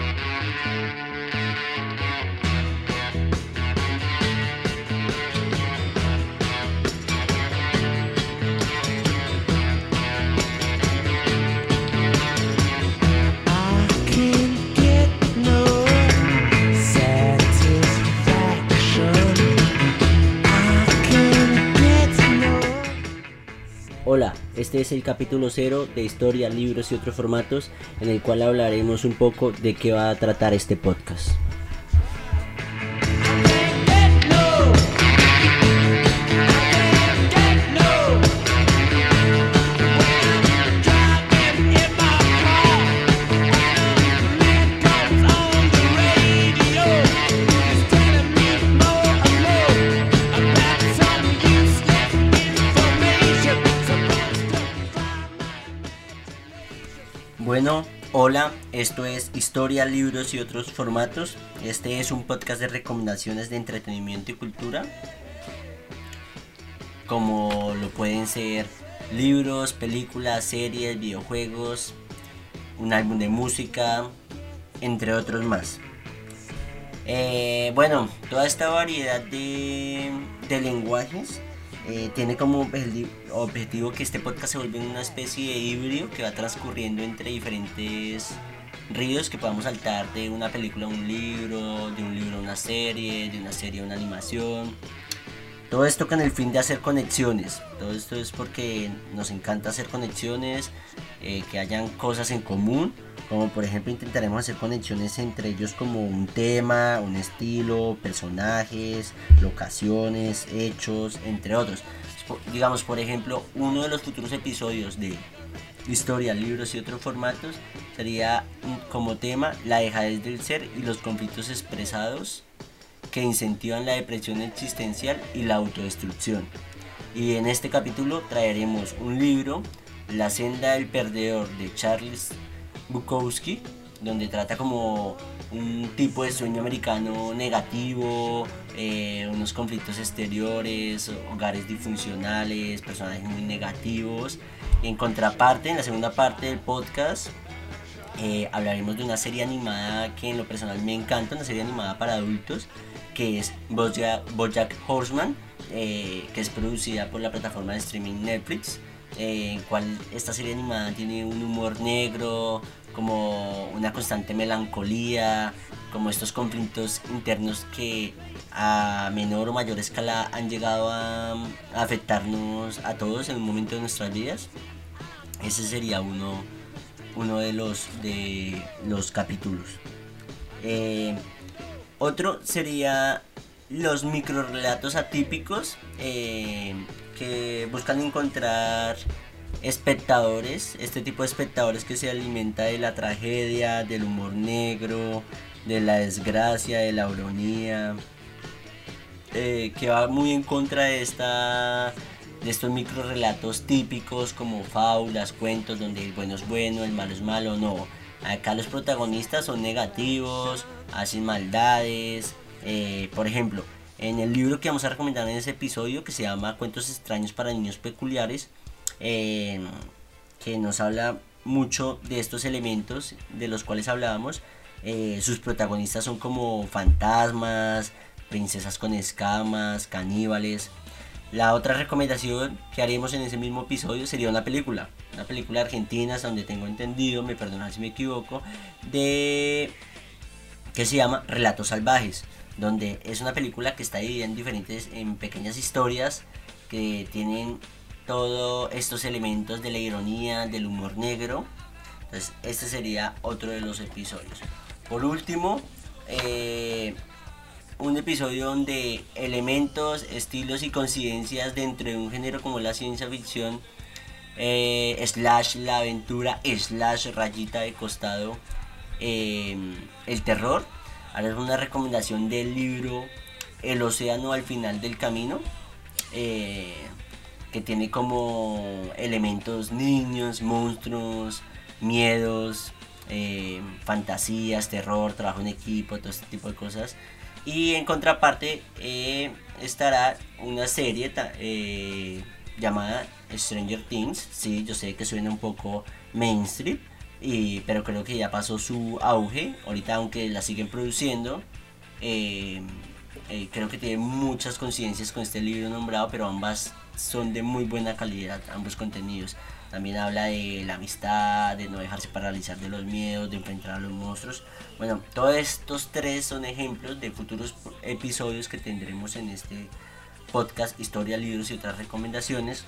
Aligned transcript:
Música 0.00 1.39
Hola, 24.06 24.32
este 24.56 24.80
es 24.80 24.92
el 24.92 25.02
capítulo 25.02 25.50
0 25.50 25.86
de 25.94 26.02
Historia, 26.02 26.48
Libros 26.48 26.90
y 26.90 26.94
otros 26.94 27.14
formatos 27.14 27.70
en 28.00 28.08
el 28.08 28.22
cual 28.22 28.40
hablaremos 28.40 29.04
un 29.04 29.12
poco 29.12 29.52
de 29.52 29.74
qué 29.74 29.92
va 29.92 30.08
a 30.08 30.14
tratar 30.14 30.54
este 30.54 30.74
podcast. 30.74 31.32
Bueno, 57.50 57.84
hola, 58.12 58.52
esto 58.70 59.04
es 59.04 59.32
Historia, 59.34 59.84
Libros 59.84 60.34
y 60.34 60.38
otros 60.38 60.70
formatos. 60.70 61.36
Este 61.64 61.98
es 61.98 62.12
un 62.12 62.22
podcast 62.22 62.60
de 62.60 62.68
recomendaciones 62.68 63.50
de 63.50 63.56
entretenimiento 63.56 64.30
y 64.30 64.34
cultura. 64.34 64.84
Como 67.08 67.74
lo 67.74 67.88
pueden 67.88 68.28
ser 68.28 68.66
libros, 69.12 69.72
películas, 69.72 70.44
series, 70.44 71.00
videojuegos, 71.00 71.92
un 72.78 72.92
álbum 72.92 73.18
de 73.18 73.28
música, 73.28 74.04
entre 74.80 75.12
otros 75.12 75.44
más. 75.44 75.80
Eh, 77.04 77.72
bueno, 77.74 78.08
toda 78.30 78.46
esta 78.46 78.68
variedad 78.68 79.22
de, 79.22 80.12
de 80.48 80.60
lenguajes 80.60 81.40
eh, 81.88 82.10
tiene 82.14 82.36
como 82.36 82.68
objetivo 83.32 83.92
que 83.92 84.02
este 84.02 84.20
podcast 84.20 84.52
se 84.52 84.58
vuelva 84.58 84.78
una 84.78 85.00
especie 85.00 85.52
de 85.52 85.58
híbrido 85.58 86.10
que 86.10 86.22
va 86.22 86.32
transcurriendo 86.32 87.02
entre 87.02 87.30
diferentes 87.30 88.34
ríos 88.90 89.30
que 89.30 89.38
podamos 89.38 89.64
saltar 89.64 90.12
de 90.12 90.28
una 90.28 90.50
película 90.50 90.86
a 90.86 90.88
un 90.88 91.06
libro, 91.06 91.90
de 91.92 92.02
un 92.02 92.14
libro 92.14 92.36
a 92.36 92.40
una 92.40 92.56
serie, 92.56 93.30
de 93.30 93.38
una 93.38 93.52
serie 93.52 93.80
a 93.80 93.84
una 93.84 93.94
animación. 93.94 94.74
Todo 95.70 95.86
esto 95.86 96.08
con 96.08 96.20
el 96.20 96.32
fin 96.32 96.52
de 96.52 96.58
hacer 96.58 96.80
conexiones. 96.80 97.62
Todo 97.78 97.92
esto 97.92 98.16
es 98.16 98.32
porque 98.32 98.90
nos 99.14 99.30
encanta 99.30 99.70
hacer 99.70 99.86
conexiones, 99.86 100.70
eh, 101.22 101.44
que 101.50 101.58
hayan 101.58 101.88
cosas 101.90 102.30
en 102.32 102.42
común 102.42 102.92
como 103.30 103.48
por 103.48 103.64
ejemplo 103.64 103.92
intentaremos 103.92 104.40
hacer 104.40 104.56
conexiones 104.56 105.20
entre 105.20 105.50
ellos 105.50 105.72
como 105.72 106.04
un 106.04 106.26
tema, 106.26 106.98
un 107.00 107.14
estilo, 107.14 107.96
personajes, 108.02 109.14
locaciones, 109.40 110.48
hechos, 110.52 111.18
entre 111.24 111.54
otros. 111.54 111.84
Digamos, 112.52 112.82
por 112.82 112.98
ejemplo, 112.98 113.44
uno 113.54 113.84
de 113.84 113.88
los 113.88 114.02
futuros 114.02 114.32
episodios 114.32 114.98
de 114.98 115.14
historia, 115.86 116.34
libros 116.34 116.74
y 116.74 116.80
otros 116.80 117.00
formatos 117.00 117.54
sería 117.94 118.44
como 118.90 119.16
tema 119.16 119.52
la 119.64 119.78
dejadez 119.78 120.24
del 120.24 120.40
ser 120.40 120.68
y 120.76 120.82
los 120.82 120.98
conflictos 120.98 121.50
expresados 121.50 122.42
que 123.10 123.22
incentivan 123.22 123.86
la 123.86 123.92
depresión 123.92 124.40
existencial 124.40 125.20
y 125.34 125.42
la 125.42 125.56
autodestrucción. 125.56 126.46
Y 127.14 127.34
en 127.34 127.46
este 127.46 127.70
capítulo 127.70 128.22
traeremos 128.28 128.94
un 129.00 129.18
libro, 129.18 129.62
La 130.08 130.30
senda 130.30 130.72
del 130.72 130.86
perdedor 130.86 131.48
de 131.58 131.74
Charles 131.74 132.30
Bukowski, 132.88 133.60
donde 134.00 134.28
trata 134.28 134.56
como 134.56 135.16
un 135.50 135.90
tipo 135.96 136.24
de 136.24 136.32
sueño 136.32 136.60
americano 136.60 137.34
negativo, 137.34 138.46
eh, 138.76 139.28
unos 139.32 139.52
conflictos 139.52 139.98
exteriores, 139.98 141.10
hogares 141.32 141.66
disfuncionales, 141.66 142.80
personajes 142.82 143.24
muy 143.24 143.42
negativos. 143.42 144.38
En 144.82 144.96
contraparte, 144.96 145.70
en 145.70 145.76
la 145.76 145.82
segunda 145.82 146.12
parte 146.12 146.46
del 146.46 146.60
podcast, 146.60 147.28
eh, 148.22 148.48
hablaremos 148.52 148.96
de 148.96 149.04
una 149.04 149.16
serie 149.16 149.42
animada 149.42 150.14
que 150.14 150.30
en 150.30 150.36
lo 150.36 150.44
personal 150.46 150.80
me 150.82 150.94
encanta, 150.94 151.34
una 151.34 151.44
serie 151.44 151.62
animada 151.62 151.98
para 151.98 152.14
adultos, 152.14 152.68
que 153.14 153.38
es 153.38 153.52
Bojack, 153.68 154.74
Horseman, 154.86 155.36
eh, 155.70 156.28
que 156.34 156.40
es 156.40 156.48
producida 156.48 157.10
por 157.10 157.20
la 157.20 157.30
plataforma 157.30 157.72
de 157.72 157.78
streaming 157.78 158.22
Netflix. 158.22 158.80
en 159.18 159.60
cual 159.62 159.98
esta 160.14 160.32
serie 160.32 160.52
animada 160.52 160.92
tiene 160.92 161.24
un 161.24 161.42
humor 161.42 161.80
negro, 161.80 162.62
como 162.94 163.68
una 163.70 163.92
constante 163.92 164.34
melancolía, 164.34 165.52
como 165.92 166.10
estos 166.10 166.32
conflictos 166.32 167.00
internos 167.10 167.66
que 167.74 168.14
a 168.52 169.10
menor 169.12 169.48
o 169.48 169.52
mayor 169.52 169.78
escala 169.78 170.28
han 170.32 170.48
llegado 170.48 170.90
a, 170.90 171.34
afectarnos 171.74 172.78
a 172.80 172.94
todos 172.94 173.28
en 173.28 173.36
un 173.36 173.42
momento 173.42 173.74
de 173.74 173.80
nuestras 173.80 174.12
vidas. 174.12 174.48
Ese 175.42 175.62
sería 175.66 176.00
uno, 176.00 176.42
uno 177.16 177.38
de, 177.38 177.52
los, 177.52 177.88
de 178.02 178.62
los 178.86 179.10
capítulos. 179.10 179.66
Eh, 180.62 181.16
otro 182.00 182.40
sería 182.42 183.22
los 183.68 184.02
microrelatos 184.04 184.96
atípicos 184.96 185.76
eh, 186.00 186.74
que 187.16 187.68
buscan 187.70 188.00
encontrar 188.00 188.96
espectadores, 189.62 190.76
este 190.80 191.02
tipo 191.02 191.22
de 191.22 191.28
espectadores 191.28 191.84
que 191.84 191.96
se 191.96 192.10
alimenta 192.10 192.64
de 192.64 192.78
la 192.78 192.94
tragedia, 192.94 193.84
del 193.84 194.04
humor 194.04 194.32
negro, 194.32 195.22
de 195.66 195.80
la 195.80 195.98
desgracia, 195.98 196.80
de 196.80 196.92
la 196.92 197.08
ironía, 197.08 197.94
eh, 199.34 199.72
que 199.78 199.90
va 199.90 200.08
muy 200.08 200.32
en 200.32 200.42
contra 200.42 200.84
de 200.84 201.02
esta 201.02 201.94
de 202.42 202.50
estos 202.50 202.70
micro 202.70 203.02
relatos 203.02 203.66
típicos 203.66 204.32
como 204.32 204.64
fábulas, 204.64 205.34
cuentos 205.34 205.78
donde 205.78 206.02
el 206.02 206.12
bueno 206.12 206.34
es 206.34 206.48
bueno, 206.48 206.82
el 206.84 206.92
malo 206.92 207.12
es 207.12 207.20
malo, 207.20 207.58
no. 207.58 207.86
Acá 208.24 208.54
los 208.54 208.66
protagonistas 208.66 209.46
son 209.46 209.62
negativos, 209.62 210.66
hacen 210.92 211.24
maldades. 211.24 212.34
Eh, 212.64 213.10
por 213.14 213.26
ejemplo, 213.26 213.64
en 213.98 214.18
el 214.18 214.32
libro 214.32 214.60
que 214.60 214.68
vamos 214.68 214.84
a 214.84 214.90
recomendar 214.90 215.28
en 215.28 215.36
ese 215.36 215.50
episodio 215.50 216.04
que 216.04 216.12
se 216.12 216.24
llama 216.24 216.56
Cuentos 216.56 216.90
extraños 216.90 217.32
para 217.32 217.52
niños 217.52 217.78
peculiares, 217.78 218.50
Em, 219.00 219.66
que 220.44 220.58
nos 220.58 220.80
habla 220.80 221.18
mucho 221.44 221.98
de 222.02 222.20
estos 222.20 222.44
elementos 222.44 223.14
de 223.30 223.48
los 223.48 223.64
cuales 223.64 223.88
hablábamos. 223.88 224.42
Eh, 224.82 225.20
sus 225.22 225.38
protagonistas 225.40 226.04
son 226.04 226.18
como 226.18 226.66
fantasmas, 226.66 227.92
princesas 228.28 228.78
con 228.78 228.94
escamas, 228.94 229.86
caníbales. 229.86 230.70
La 231.32 231.54
otra 231.54 231.74
recomendación 231.74 232.58
que 232.74 232.82
haremos 232.82 233.14
en 233.14 233.22
ese 233.22 233.36
mismo 233.36 233.62
episodio 233.62 234.06
sería 234.06 234.28
una 234.28 234.44
película, 234.44 234.90
una 235.20 235.26
película 235.26 235.60
argentina, 235.60 236.14
hasta 236.14 236.28
donde 236.28 236.44
tengo 236.44 236.66
entendido, 236.66 237.22
me 237.22 237.36
perdonan 237.36 237.70
si 237.70 237.80
me 237.80 237.88
equivoco, 237.88 238.42
de 238.90 239.70
que 240.72 240.86
se 240.86 240.96
llama 240.96 241.24
Relatos 241.28 241.68
Salvajes, 241.68 242.24
donde 242.56 243.00
es 243.04 243.20
una 243.20 243.34
película 243.34 243.76
que 243.76 243.82
está 243.82 243.98
dividida 243.98 244.24
en 244.24 244.34
diferentes, 244.34 244.88
en 244.94 245.16
pequeñas 245.16 245.58
historias 245.58 246.24
que 246.70 247.06
tienen 247.12 247.58
todos 248.06 248.72
estos 248.72 249.04
elementos 249.04 249.60
de 249.60 249.70
la 249.70 249.78
ironía, 249.78 250.46
del 250.46 250.64
humor 250.64 250.96
negro. 250.96 251.44
Entonces, 252.04 252.32
este 252.42 252.66
sería 252.66 253.14
otro 253.20 253.50
de 253.50 253.60
los 253.60 253.78
episodios. 253.80 254.40
Por 254.88 255.04
último, 255.04 255.60
eh, 256.08 256.94
un 257.78 257.96
episodio 257.98 258.46
donde 258.46 259.04
elementos, 259.14 260.06
estilos 260.10 260.62
y 260.62 260.70
coincidencias 260.70 261.54
dentro 261.54 261.90
de 261.90 261.96
un 261.98 262.10
género 262.10 262.40
como 262.40 262.58
la 262.58 262.72
ciencia 262.72 263.08
ficción, 263.08 263.60
eh, 264.40 265.00
slash 265.06 265.54
la 265.56 265.78
aventura, 265.78 266.40
slash 266.44 267.12
rayita 267.14 267.60
de 267.60 267.72
costado, 267.74 268.36
eh, 268.98 269.56
el 270.06 270.22
terror. 270.22 270.64
Ahora 271.14 271.28
es 271.28 271.36
una 271.36 271.56
recomendación 271.56 272.28
del 272.28 272.54
libro 272.54 273.04
El 273.62 273.82
océano 273.82 274.32
al 274.32 274.42
final 274.42 274.80
del 274.80 274.98
camino 274.98 275.40
que 277.52 277.60
tiene 277.60 277.90
como 277.90 278.90
elementos 278.96 279.72
niños, 279.72 280.42
monstruos, 280.42 281.42
miedos, 281.80 282.72
eh, 283.08 283.60
fantasías, 283.84 284.68
terror, 284.68 285.12
trabajo 285.14 285.40
en 285.40 285.48
equipo, 285.48 285.98
todo 285.98 286.10
este 286.10 286.26
tipo 286.26 286.48
de 286.48 286.54
cosas. 286.54 286.96
Y 287.44 287.74
en 287.74 287.84
contraparte 287.84 288.62
eh, 288.78 289.32
estará 289.60 290.16
una 290.38 290.66
serie 290.68 291.12
eh, 291.16 292.22
llamada 292.60 293.06
Stranger 293.34 293.82
Things. 293.82 294.28
Sí, 294.30 294.64
yo 294.64 294.74
sé 294.74 294.94
que 294.94 295.04
suena 295.04 295.30
un 295.30 295.38
poco 295.38 295.84
mainstream, 296.12 296.78
y, 297.20 297.60
pero 297.60 297.84
creo 297.84 298.04
que 298.04 298.16
ya 298.16 298.30
pasó 298.30 298.58
su 298.58 298.98
auge. 299.02 299.56
Ahorita 299.66 299.96
aunque 299.96 300.28
la 300.28 300.42
siguen 300.42 300.68
produciendo, 300.68 301.42
eh, 302.00 302.62
eh, 303.28 303.48
creo 303.52 303.68
que 303.68 303.78
tiene 303.78 303.98
muchas 303.98 304.58
coincidencias 304.58 305.12
con 305.12 305.22
este 305.22 305.40
libro 305.40 305.68
nombrado, 305.68 306.08
pero 306.10 306.26
ambas 306.26 306.72
son 306.96 307.32
de 307.32 307.42
muy 307.42 307.64
buena 307.64 307.96
calidad, 307.96 308.40
ambos 308.52 308.76
contenidos. 308.76 309.36
También 309.70 309.98
habla 309.98 310.24
de 310.24 310.64
la 310.66 310.74
amistad, 310.74 311.56
de 311.56 311.68
no 311.68 311.78
dejarse 311.78 312.08
paralizar 312.08 312.58
de 312.58 312.68
los 312.68 312.84
miedos, 312.84 313.30
de 313.30 313.36
enfrentar 313.36 313.72
a 313.72 313.78
los 313.78 313.92
monstruos. 313.92 314.42
Bueno, 314.78 315.00
todos 315.14 315.36
estos 315.36 315.90
tres 315.92 316.24
son 316.24 316.44
ejemplos 316.44 317.00
de 317.00 317.12
futuros 317.12 317.54
episodios 317.82 318.48
que 318.48 318.58
tendremos 318.58 319.14
en 319.14 319.28
este 319.28 319.68
podcast, 320.30 320.78
historia, 320.80 321.16
libros 321.16 321.50
y 321.50 321.54
otras 321.54 321.78
recomendaciones, 321.78 322.64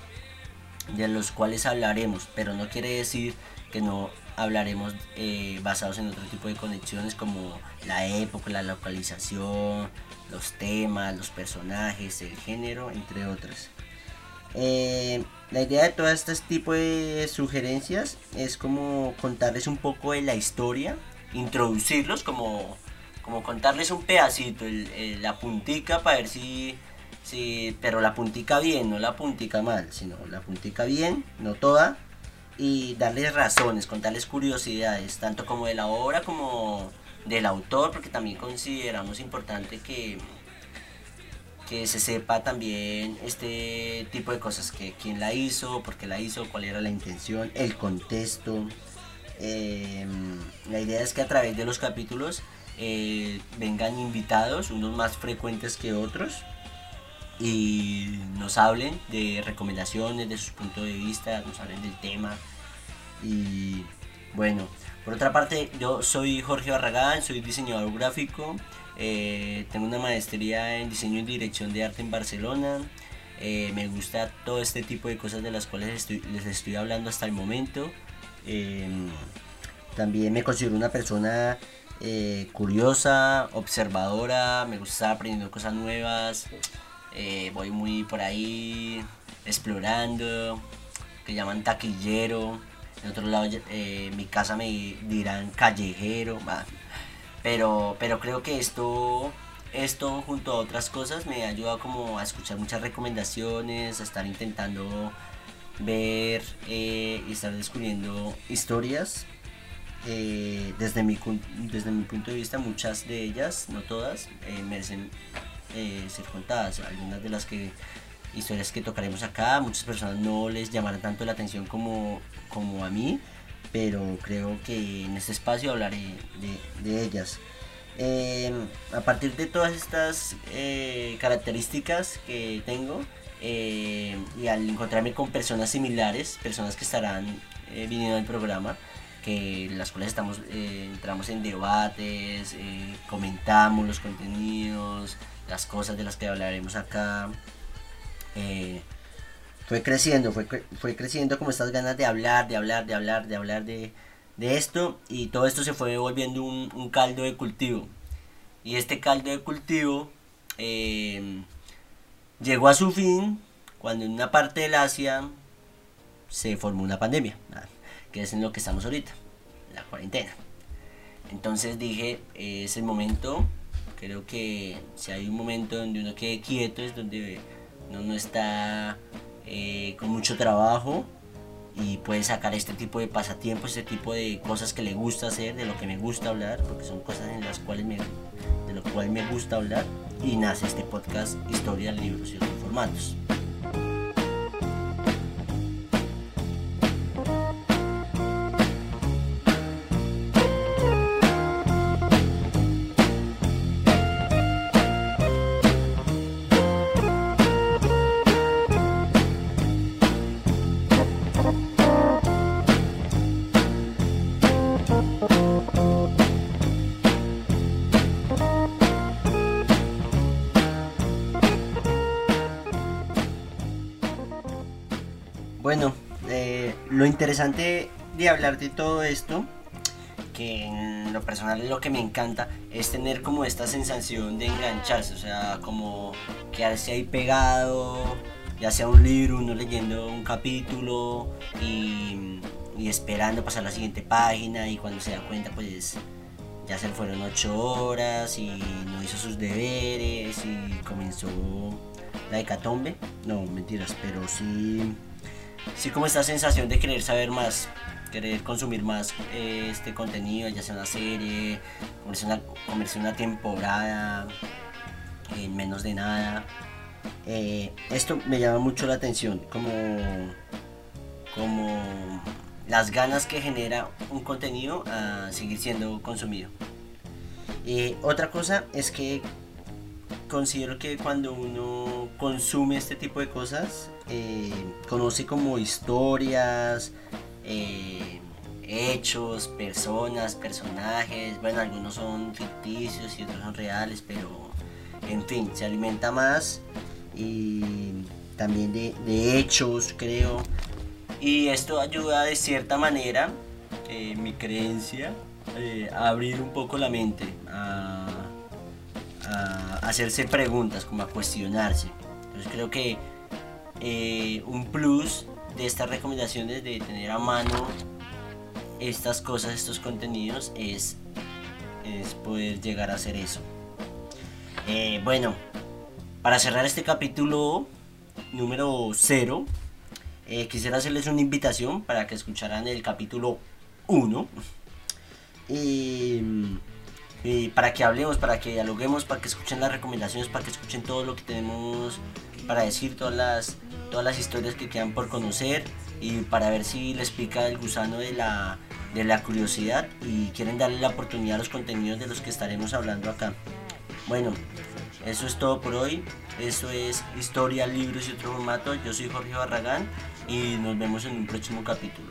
de 0.95 1.07
los 1.07 1.31
cuales 1.31 1.65
hablaremos, 1.65 2.27
pero 2.35 2.53
no 2.53 2.69
quiere 2.69 2.89
decir 2.89 3.33
que 3.71 3.81
no 3.81 4.09
hablaremos 4.35 4.93
eh, 5.15 5.59
basados 5.63 5.97
en 5.97 6.07
otro 6.07 6.23
tipo 6.23 6.47
de 6.47 6.55
conexiones 6.55 7.15
como 7.15 7.59
la 7.85 8.05
época, 8.07 8.51
la 8.51 8.63
localización, 8.63 9.89
los 10.31 10.51
temas, 10.53 11.15
los 11.15 11.29
personajes, 11.29 12.21
el 12.21 12.35
género, 12.37 12.91
entre 12.91 13.25
otras. 13.27 13.69
Eh, 14.55 15.23
la 15.51 15.61
idea 15.61 15.83
de 15.83 15.89
todo 15.89 16.09
este 16.09 16.35
tipo 16.35 16.73
de 16.73 17.27
sugerencias 17.31 18.17
es 18.35 18.57
como 18.57 19.13
contarles 19.21 19.67
un 19.67 19.77
poco 19.77 20.11
de 20.11 20.21
la 20.21 20.35
historia, 20.35 20.95
introducirlos, 21.33 22.23
como, 22.23 22.77
como 23.23 23.43
contarles 23.43 23.91
un 23.91 24.03
pedacito, 24.03 24.65
la 25.21 25.39
puntica 25.39 26.01
para 26.01 26.17
ver 26.17 26.27
si, 26.27 26.77
si, 27.23 27.77
pero 27.81 28.01
la 28.01 28.13
puntica 28.13 28.59
bien, 28.59 28.89
no 28.89 28.99
la 28.99 29.15
puntica 29.15 29.61
mal, 29.61 29.87
sino 29.91 30.17
la 30.29 30.41
puntica 30.41 30.85
bien, 30.85 31.23
no 31.39 31.55
toda, 31.55 31.97
y 32.57 32.95
darles 32.95 33.33
razones, 33.33 33.87
contarles 33.87 34.25
curiosidades, 34.25 35.17
tanto 35.17 35.45
como 35.45 35.65
de 35.67 35.75
la 35.75 35.87
obra 35.87 36.21
como 36.21 36.91
del 37.25 37.45
autor, 37.45 37.91
porque 37.91 38.09
también 38.09 38.37
consideramos 38.37 39.19
importante 39.19 39.79
que, 39.79 40.17
que 41.69 41.87
se 41.87 41.99
sepa 41.99 42.43
también 42.43 43.17
este 43.23 44.07
tipo 44.11 44.31
de 44.31 44.39
cosas, 44.39 44.71
que 44.71 44.93
quién 45.01 45.19
la 45.19 45.33
hizo, 45.33 45.81
por 45.83 45.95
qué 45.95 46.07
la 46.07 46.19
hizo, 46.19 46.49
cuál 46.49 46.65
era 46.65 46.81
la 46.81 46.89
intención, 46.89 47.51
el 47.55 47.75
contexto. 47.75 48.67
Em, 49.39 50.39
la 50.69 50.79
idea 50.79 51.01
es 51.01 51.13
que 51.13 51.21
a 51.21 51.27
través 51.27 51.57
de 51.57 51.65
los 51.65 51.79
capítulos 51.79 52.43
eh, 52.77 53.41
vengan 53.57 53.99
invitados, 53.99 54.71
unos 54.71 54.95
más 54.95 55.17
frecuentes 55.17 55.77
que 55.77 55.93
otros, 55.93 56.43
y 57.39 58.19
nos 58.37 58.57
hablen 58.57 58.99
de 59.09 59.41
recomendaciones, 59.45 60.29
de 60.29 60.37
sus 60.37 60.51
puntos 60.51 60.83
de 60.83 60.93
vista, 60.93 61.41
nos 61.41 61.59
hablen 61.59 61.81
del 61.81 61.99
tema. 61.99 62.35
Y 63.23 63.83
bueno, 64.33 64.67
por 65.05 65.13
otra 65.13 65.33
parte, 65.33 65.69
yo 65.79 66.01
soy 66.01 66.41
Jorge 66.41 66.71
Barragán, 66.71 67.21
soy 67.21 67.41
diseñador 67.41 67.91
gráfico, 67.93 68.55
eh, 68.97 69.65
tengo 69.71 69.85
una 69.85 69.99
maestría 69.99 70.77
en 70.77 70.89
diseño 70.89 71.19
y 71.19 71.23
dirección 71.23 71.73
de 71.73 71.83
arte 71.83 72.01
en 72.01 72.11
Barcelona. 72.11 72.79
Eh, 73.39 73.71
me 73.75 73.87
gusta 73.87 74.31
todo 74.45 74.61
este 74.61 74.83
tipo 74.83 75.07
de 75.07 75.17
cosas 75.17 75.43
de 75.43 75.51
las 75.51 75.67
cuales 75.67 76.09
les 76.09 76.45
estoy 76.45 76.75
hablando 76.75 77.09
hasta 77.09 77.25
el 77.25 77.31
momento. 77.31 77.91
Em, 78.45 79.09
también 79.95 80.33
me 80.33 80.43
considero 80.43 80.75
una 80.75 80.89
persona 80.89 81.57
eh, 81.99 82.49
curiosa, 82.53 83.49
observadora, 83.53 84.65
me 84.69 84.77
gusta 84.77 84.93
estar 84.93 85.11
aprendiendo 85.11 85.51
cosas 85.51 85.73
nuevas. 85.73 86.47
Voy 87.53 87.71
muy 87.71 88.03
por 88.03 88.21
ahí 88.21 89.03
explorando, 89.45 90.61
que 91.25 91.33
llaman 91.33 91.63
taquillero. 91.63 92.59
En 93.03 93.09
otro 93.09 93.25
lado, 93.25 93.49
mi 94.15 94.25
casa 94.25 94.55
me 94.55 94.97
dirán 95.03 95.51
callejero. 95.51 96.39
Pero, 97.43 97.97
pero 97.99 98.19
creo 98.19 98.41
que 98.41 98.57
esto, 98.57 99.31
esto 99.73 100.21
junto 100.21 100.53
a 100.53 100.55
otras 100.55 100.89
cosas 100.89 101.25
me 101.25 101.43
ha 101.43 101.49
ayudado 101.49 101.77
como 101.79 102.17
a 102.17 102.23
escuchar 102.23 102.57
muchas 102.57 102.81
recomendaciones, 102.81 103.99
a 103.99 104.03
estar 104.03 104.25
intentando 104.25 105.11
ver 105.79 106.41
eh, 106.67 107.21
y 107.27 107.31
estar 107.33 107.51
descubriendo 107.53 108.33
historias. 108.49 109.25
Eh, 110.05 110.73
desde, 110.79 111.03
mi, 111.03 111.17
desde 111.71 111.91
mi 111.91 112.03
punto 112.03 112.31
de 112.31 112.37
vista, 112.37 112.57
muchas 112.57 113.07
de 113.07 113.23
ellas, 113.23 113.67
no 113.69 113.81
todas, 113.81 114.27
eh, 115.75 116.05
ser 116.09 116.25
contadas. 116.25 116.79
Algunas 116.79 117.21
de 117.21 117.29
las 117.29 117.45
que 117.45 117.71
historias 118.33 118.71
que 118.71 118.81
tocaremos 118.81 119.23
acá, 119.23 119.59
muchas 119.59 119.83
personas 119.83 120.17
no 120.17 120.49
les 120.49 120.71
llamarán 120.71 121.01
tanto 121.01 121.23
la 121.25 121.33
atención 121.33 121.65
como, 121.67 122.19
como 122.49 122.83
a 122.83 122.89
mí 122.89 123.19
pero 123.73 124.17
creo 124.21 124.59
que 124.63 125.03
en 125.03 125.17
este 125.17 125.33
espacio 125.33 125.71
hablaré 125.71 126.15
de, 126.83 127.03
ellas. 127.03 127.39
Em, 127.97 128.67
a 128.93 129.01
partir 129.01 129.35
de 129.35 129.47
todas 129.47 129.73
estas 129.73 130.35
eh, 130.51 131.17
características 131.19 132.19
que 132.25 132.61
tengo 132.65 133.01
em, 133.41 134.23
y 134.39 134.47
al 134.47 134.69
encontrarme 134.69 135.13
con 135.13 135.31
personas 135.31 135.71
similares, 135.71 136.39
personas 136.41 136.75
que 136.75 136.85
estarán 136.85 137.41
eh, 137.73 137.87
viniendo 137.89 138.17
al 138.17 138.25
programa, 138.25 138.77
que 139.23 139.69
las 139.71 139.91
cuales 139.91 140.09
estamos 140.09 140.41
eh, 140.49 140.89
entramos 140.91 141.29
en 141.29 141.41
debates, 141.41 142.55
comentamos 143.09 143.87
los 143.87 143.99
contenidos, 143.99 145.17
las 145.49 145.65
cosas 145.65 145.97
de 145.97 146.03
las 146.03 146.17
que 146.17 146.27
hablaremos 146.27 146.75
acá. 146.75 147.29
Fue 149.67 149.81
creciendo, 149.81 150.31
fue, 150.31 150.45
fue 150.79 150.95
creciendo 150.95 151.39
como 151.39 151.49
estas 151.49 151.71
ganas 151.71 151.95
de 151.95 152.05
hablar, 152.05 152.47
de 152.47 152.57
hablar, 152.57 152.85
de 152.85 152.93
hablar, 152.93 153.27
de 153.27 153.35
hablar 153.35 153.63
de, 153.63 153.91
esto 154.37 154.99
y 155.07 155.27
todo 155.27 155.47
esto 155.47 155.63
se 155.63 155.73
fue 155.73 155.97
volviendo 155.97 156.43
un, 156.43 156.89
caldo 156.89 157.23
de 157.23 157.35
cultivo. 157.35 157.87
Y 158.63 158.75
este 158.75 158.99
caldo 158.99 159.31
de 159.31 159.39
cultivo 159.39 160.11
llegó 162.41 162.67
a 162.67 162.73
su 162.73 162.91
fin 162.91 163.39
cuando 163.79 164.05
en 164.05 164.11
una 164.11 164.31
parte 164.31 164.61
del 164.61 164.75
Asia 164.75 165.29
se 166.29 166.57
formó 166.57 166.83
una 166.83 166.99
pandemia, 166.99 167.37
que 168.13 168.21
es 168.21 168.31
en 168.31 168.41
lo 168.41 168.53
que 168.53 168.61
estamos 168.61 168.85
ahorita, 168.85 169.11
la 169.75 169.83
cuarentena. 169.83 170.31
Entonces 171.31 171.77
dije, 171.79 172.19
es 172.35 172.77
el 172.77 172.83
momento, 172.83 173.45
creo 173.99 174.25
que 174.25 174.77
si 174.95 175.11
hay 175.11 175.27
un 175.27 175.35
momento 175.35 175.75
donde 175.75 175.99
uno 175.99 176.15
quede 176.15 176.39
quieto 176.39 176.81
es 176.83 176.95
donde 176.95 177.39
uno 177.89 178.01
no 178.01 178.13
está 178.13 178.97
eh, 179.45 179.95
con 179.99 180.09
mucho 180.09 180.37
trabajo 180.37 181.05
y 181.75 181.97
puede 181.97 182.23
sacar 182.23 182.53
este 182.53 182.73
tipo 182.73 182.99
de 182.99 183.07
pasatiempos, 183.07 183.75
este 183.75 183.95
tipo 183.95 184.13
de 184.13 184.39
cosas 184.45 184.73
que 184.73 184.83
le 184.83 184.93
gusta 184.93 185.27
hacer, 185.27 185.55
de 185.55 185.65
lo 185.65 185.75
que 185.77 185.87
me 185.87 185.97
gusta 185.97 186.29
hablar, 186.29 186.61
porque 186.63 186.83
son 186.83 186.99
cosas 187.01 187.29
en 187.29 187.43
las 187.43 187.57
cuales 187.57 187.85
me, 187.85 187.97
de 188.67 188.73
lo 188.73 188.83
cual 188.83 189.09
me 189.09 189.25
gusta 189.25 189.55
hablar 189.55 189.85
y 190.23 190.35
nace 190.35 190.67
este 190.67 190.83
podcast 190.83 191.35
Historia, 191.49 191.91
Libros 191.91 192.31
y 192.31 192.35
otros 192.35 192.51
formatos. 192.61 193.15
Interesante 227.13 227.89
de 228.17 228.29
hablar 228.29 228.57
de 228.57 228.69
todo 228.69 229.03
esto, 229.03 229.45
que 230.33 230.65
en 230.65 231.13
lo 231.13 231.21
personal 231.21 231.69
lo 231.69 231.79
que 231.79 231.91
me 231.91 231.99
encanta, 231.99 232.49
es 232.71 232.91
tener 232.91 233.21
como 233.21 233.45
esta 233.45 233.67
sensación 233.67 234.39
de 234.39 234.47
engancharse, 234.47 235.13
o 235.13 235.17
sea, 235.17 235.59
como 235.61 236.13
quedarse 236.51 236.91
ahí 236.91 237.03
pegado, 237.03 237.97
ya 238.59 238.71
sea 238.71 238.87
un 238.87 239.03
libro, 239.03 239.37
uno 239.37 239.53
leyendo 239.53 240.07
un 240.07 240.23
capítulo 240.23 241.29
y, 241.61 242.39
y 242.77 242.89
esperando 242.89 243.43
pasar 243.43 243.61
a 243.61 243.65
la 243.65 243.71
siguiente 243.71 244.01
página 244.01 244.67
y 244.67 244.77
cuando 244.77 244.99
se 244.99 245.11
da 245.11 245.27
cuenta 245.27 245.51
pues 245.51 245.95
ya 246.67 246.79
se 246.79 246.89
fueron 246.89 247.21
ocho 247.21 247.55
horas 247.55 248.39
y 248.39 248.47
no 248.87 249.03
hizo 249.03 249.17
sus 249.17 249.37
deberes 249.37 250.43
y 250.45 250.79
comenzó 250.83 251.29
la 252.31 252.39
hecatombe. 252.39 252.95
No, 253.27 253.43
mentiras, 253.43 253.95
pero 254.01 254.27
sí 254.27 254.95
sí 255.75 255.89
como 255.89 256.05
esta 256.05 256.23
sensación 256.23 256.69
de 256.69 256.79
querer 256.79 257.01
saber 257.01 257.31
más, 257.31 257.67
querer 258.11 258.43
consumir 258.43 258.83
más 258.83 259.13
eh, 259.33 259.69
este 259.69 259.93
contenido, 259.93 260.49
ya 260.49 260.61
sea 260.61 260.75
una 260.75 260.85
serie, 260.85 261.59
comerse 262.03 262.99
una, 262.99 263.15
temporada 263.15 264.27
en 265.35 265.55
menos 265.55 265.83
de 265.83 265.93
nada. 265.93 266.45
Eh, 267.25 267.71
esto 267.89 268.19
me 268.27 268.39
llama 268.39 268.59
mucho 268.59 268.85
la 268.85 268.95
atención, 268.95 269.39
como, 269.51 269.69
como 271.35 272.21
las 272.67 272.91
ganas 272.91 273.25
que 273.25 273.41
genera 273.41 273.89
un 274.09 274.23
contenido 274.23 274.83
a 274.87 275.31
seguir 275.31 275.57
siendo 275.57 276.01
consumido. 276.01 276.49
Eh, 277.65 277.95
otra 278.01 278.29
cosa 278.29 278.65
es 278.73 278.91
que 278.91 279.21
considero 280.29 280.79
que 280.79 280.97
cuando 280.97 281.33
uno 281.33 282.09
consume 282.17 282.77
este 282.77 282.95
tipo 282.95 283.19
de 283.19 283.29
cosas, 283.29 283.89
eh, 284.09 284.51
conoce 284.89 285.25
como 285.25 285.57
historias, 285.57 286.91
eh, 287.43 288.19
hechos, 288.63 289.47
personas, 289.47 290.35
personajes, 290.35 291.39
bueno, 291.41 291.61
algunos 291.61 291.95
son 291.95 292.33
ficticios 292.35 293.17
y 293.19 293.23
otros 293.23 293.39
son 293.41 293.53
reales, 293.53 294.03
pero 294.05 294.51
en 295.09 295.25
fin, 295.25 295.49
se 295.53 295.65
alimenta 295.65 296.11
más 296.11 296.61
y 297.15 298.03
también 298.35 298.73
de, 298.73 299.39
hechos, 299.39 299.93
creo. 299.95 300.41
Y 301.21 301.47
esto 301.47 301.79
ayuda 301.79 302.23
de 302.23 302.35
cierta 302.35 302.77
manera, 302.77 303.29
eh, 303.89 304.15
mi 304.17 304.33
creencia, 304.33 305.13
a 305.93 306.09
abrir 306.09 306.41
un 306.41 306.49
poco 306.51 306.77
la 306.77 306.89
mente, 306.89 307.25
a, 307.49 308.07
a, 309.25 309.75
hacerse 309.87 310.25
preguntas, 310.25 310.83
como 310.83 311.03
a 311.03 311.07
cuestionarse. 311.07 311.87
Entonces 312.27 312.51
creo 312.51 312.69
que 312.69 312.97
eh, 313.85 314.41
un 314.47 314.65
plus 314.71 315.25
de 315.57 315.65
estas 315.65 315.89
recomendaciones 315.89 316.63
de 316.63 316.79
tener 316.79 317.11
a 317.11 317.19
mano 317.19 317.67
estas 318.79 319.21
cosas, 319.21 319.53
estos 319.53 319.79
contenidos, 319.79 320.53
es, 320.55 320.95
poder 322.23 322.61
llegar 322.61 322.89
a 322.91 322.95
hacer 322.95 323.17
eso. 323.17 323.41
Eh, 324.67 325.01
bueno, 325.03 325.35
para 326.21 326.39
cerrar 326.39 326.65
este 326.65 326.83
capítulo 326.83 327.67
número 328.31 328.91
0, 328.93 329.45
eh, 330.27 330.47
quisiera 330.47 330.77
hacerles 330.77 331.07
una 331.07 331.19
invitación 331.19 331.81
para 331.81 332.07
que 332.07 332.15
escucharan 332.15 332.67
el 332.69 332.81
capítulo 332.81 333.37
1. 333.87 334.27
Y, 335.49 336.21
para 337.53 337.73
que 337.73 337.83
hablemos, 337.83 338.17
para 338.17 338.39
que 338.39 338.53
dialoguemos, 338.53 339.03
para 339.03 339.19
que 339.19 339.27
escuchen 339.27 339.59
las 339.59 339.71
recomendaciones, 339.71 340.29
para 340.29 340.45
que 340.45 340.51
escuchen 340.51 340.83
todo 340.83 341.03
lo 341.03 341.15
que 341.17 341.23
tenemos 341.23 341.99
para 342.43 342.63
decir, 342.63 342.95
todas 342.95 343.15
las, 343.15 343.57
todas 343.91 344.05
las 344.05 344.19
historias 344.19 344.55
que 344.55 344.69
quedan 344.69 344.93
por 344.93 345.09
conocer 345.09 345.63
y 346.01 346.19
para 346.21 346.49
ver 346.49 346.63
si 346.63 346.93
les 346.93 347.11
pica 347.11 347.47
el 347.47 347.57
gusano 347.57 347.97
de 347.97 348.13
la, 348.13 348.57
de 348.93 349.03
la 349.03 349.23
curiosidad 349.23 349.87
y 350.01 350.27
quieren 350.29 350.57
darle 350.57 350.79
la 350.79 350.89
oportunidad 350.89 351.35
a 351.35 351.37
los 351.39 351.49
contenidos 351.49 351.99
de 351.99 352.07
los 352.07 352.21
que 352.21 352.29
estaremos 352.29 352.73
hablando 352.73 353.09
acá. 353.09 353.33
Bueno, 354.07 354.33
eso 355.05 355.27
es 355.27 355.37
todo 355.37 355.61
por 355.61 355.75
hoy. 355.75 356.03
Eso 356.39 356.69
es 356.69 357.03
historia, 357.19 357.67
libros 357.67 358.09
y 358.09 358.13
otro 358.13 358.33
formato. 358.33 358.73
Yo 358.75 358.93
soy 358.93 359.09
Jorge 359.09 359.33
Barragán 359.33 359.87
y 360.27 360.57
nos 360.57 360.77
vemos 360.77 361.05
en 361.05 361.17
un 361.17 361.27
próximo 361.27 361.63
capítulo. 361.63 362.09